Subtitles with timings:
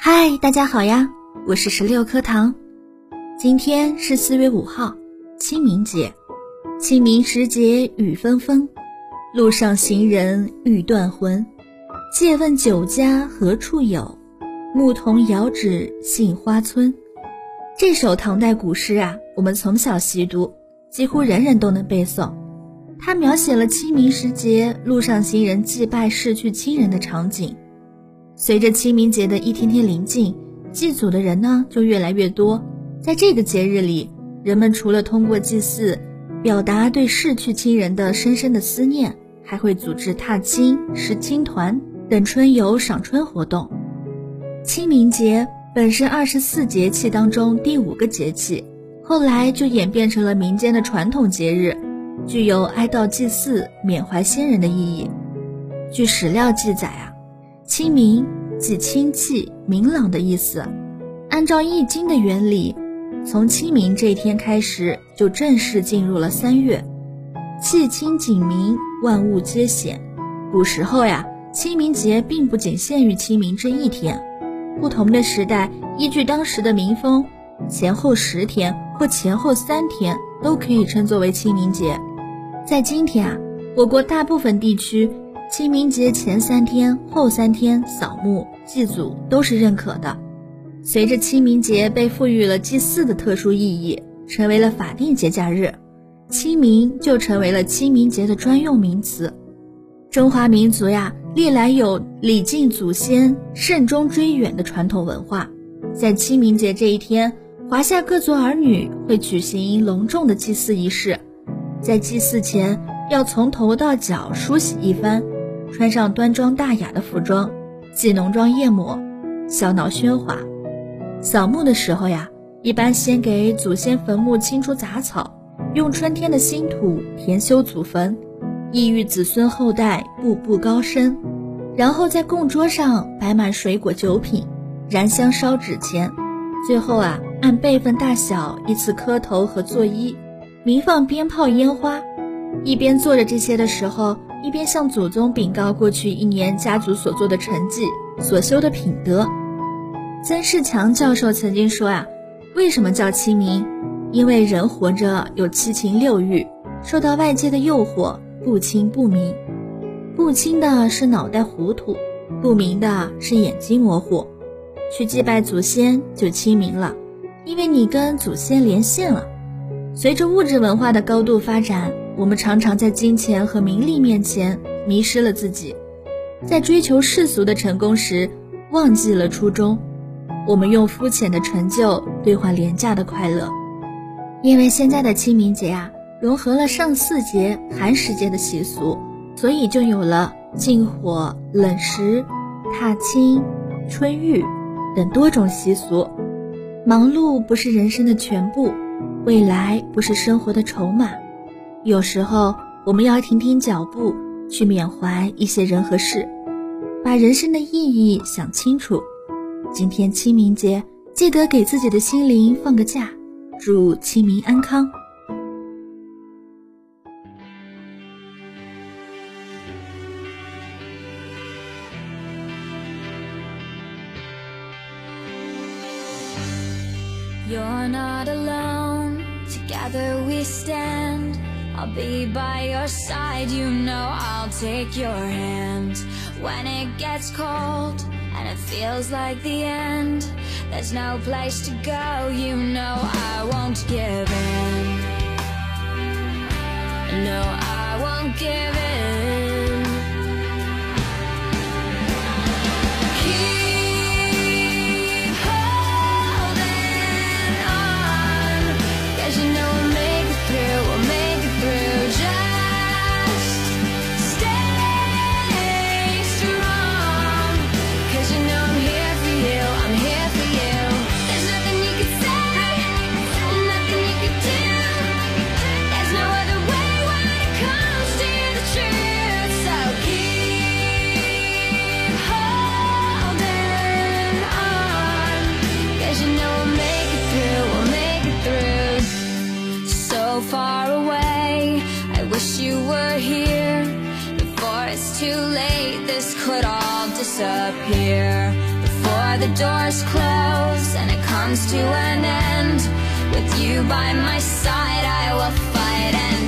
[0.00, 1.10] 嗨，大家好呀，
[1.44, 2.54] 我是十六课堂。
[3.36, 4.94] 今天是四月五号，
[5.40, 6.14] 清明节。
[6.80, 8.68] 清明时节雨纷纷，
[9.34, 11.44] 路上行人欲断魂。
[12.16, 14.16] 借问酒家何处有？
[14.72, 16.94] 牧童遥指杏花村。
[17.76, 20.54] 这首唐代古诗啊，我们从小习读，
[20.92, 22.32] 几乎人人都能背诵。
[23.00, 27.56] 它描写了清明时节路上行人祭拜逝去亲人的场景。
[28.40, 30.32] 随着清明节的一天天临近，
[30.70, 32.64] 祭祖的人呢就越来越多。
[33.02, 34.08] 在这个节日里，
[34.44, 35.98] 人们除了通过祭祀
[36.40, 39.12] 表达对逝去亲人的深深的思念，
[39.44, 43.68] 还会组织踏青、食青团等春游赏春活动。
[44.62, 48.64] 清明节本是二十四节气当中第五个节气，
[49.02, 51.76] 后来就演变成了民间的传统节日，
[52.24, 55.10] 具有哀悼祭祀、缅怀先人的意义。
[55.90, 57.17] 据史料记载啊。
[57.68, 58.26] 清明
[58.58, 60.64] 即清气明朗的意思，
[61.28, 62.74] 按照《易经》的原理，
[63.26, 66.82] 从清明这一天开始，就正式进入了三月。
[67.62, 70.00] 气清景明，万物皆显。
[70.50, 74.18] 古时候呀，清明节并不仅限于清明这一天，
[74.80, 77.22] 不同的时代依据当时的民风，
[77.68, 82.00] 前后十天或前后三天都可以称作为清明节。
[82.66, 83.36] 在今天啊，
[83.76, 85.10] 我国大部分地区。
[85.50, 90.18] 清明节前三天、后三天扫墓祭祖都是认可的。
[90.82, 95.72] 随着清明节被赋予了祭祀的特殊意义，成为了法定节假日，
[96.28, 99.32] 清明就成为了清明节的专用名词。
[100.10, 105.48] 中华民族呀，历来有礼敬祖先、慎终追远的传统文化。
[105.94, 107.32] 在清明节这一天，
[107.70, 111.18] 华夏各族儿女会举行隆重的祭祀仪式，
[111.80, 112.78] 在祭祀前
[113.10, 115.22] 要从头到脚梳洗一番。
[115.72, 117.50] 穿上端庄大雅的服装，
[117.92, 118.98] 既浓妆艳抹，
[119.48, 120.36] 笑闹喧哗。
[121.20, 122.28] 扫墓的时候呀，
[122.62, 125.34] 一般先给祖先坟墓清除杂草，
[125.74, 128.16] 用春天的新土填修祖坟，
[128.72, 131.16] 意欲子孙后代步步高升。
[131.76, 134.46] 然后在供桌上摆满水果酒品，
[134.88, 136.10] 燃香烧纸钱，
[136.66, 140.16] 最后啊，按辈分大小依次磕头和作揖，
[140.64, 142.00] 鸣放鞭炮烟花。
[142.64, 144.16] 一边做着这些的时候。
[144.42, 147.86] 一边向祖宗禀告过去一年家族所做的成绩、
[148.20, 149.26] 所修的品德。
[150.24, 152.06] 曾仕强教授曾经说啊，
[152.54, 153.66] 为什么叫清明？
[154.12, 156.46] 因为人活着有七情六欲，
[156.82, 159.34] 受到外界的诱惑，不清不明。
[160.16, 161.96] 不清的是脑袋糊涂，
[162.40, 164.26] 不明的是眼睛模糊。
[164.96, 166.94] 去祭拜祖先就清明了，
[167.44, 169.26] 因为你跟祖先连线了。
[169.94, 171.92] 随着物质文化的高度发展。
[172.18, 174.58] 我们常常在金钱和名利面前
[174.88, 175.76] 迷失了自己，
[176.44, 178.28] 在追求世俗的成功时
[178.72, 179.78] 忘记了初衷。
[180.44, 183.48] 我们用肤浅的成就兑换廉价的快乐。
[184.42, 188.98] 因为现在的清明节啊，融合了上巳节、寒食节的习俗，
[189.36, 192.24] 所以就有了禁火、冷食、
[192.74, 193.44] 踏青、
[193.88, 194.44] 春浴
[194.96, 196.08] 等多种习俗。
[196.84, 198.72] 忙碌不是人生的全部，
[199.24, 201.10] 未来不是生活的筹码。
[201.84, 204.14] 有时候，我们要停停脚步，
[204.50, 206.28] 去缅怀一些人和事，
[207.04, 209.00] 把人生的意义想清楚。
[209.72, 210.82] 今天清明节，
[211.14, 213.08] 记得给自己的心灵放个假，
[213.60, 214.90] 祝清明安康。
[227.50, 231.47] You're not alone, together we stand.
[231.78, 235.96] I'll be by your side, you know I'll take your hand.
[236.40, 240.22] When it gets cold and it feels like the end
[240.70, 244.98] There's no place to go, you know I won't give in.
[247.24, 248.87] No, I won't give
[295.18, 302.24] too late, this could all disappear before the doors close and it comes to an
[302.24, 302.80] end.
[303.34, 306.47] With you by my side, I will fight and.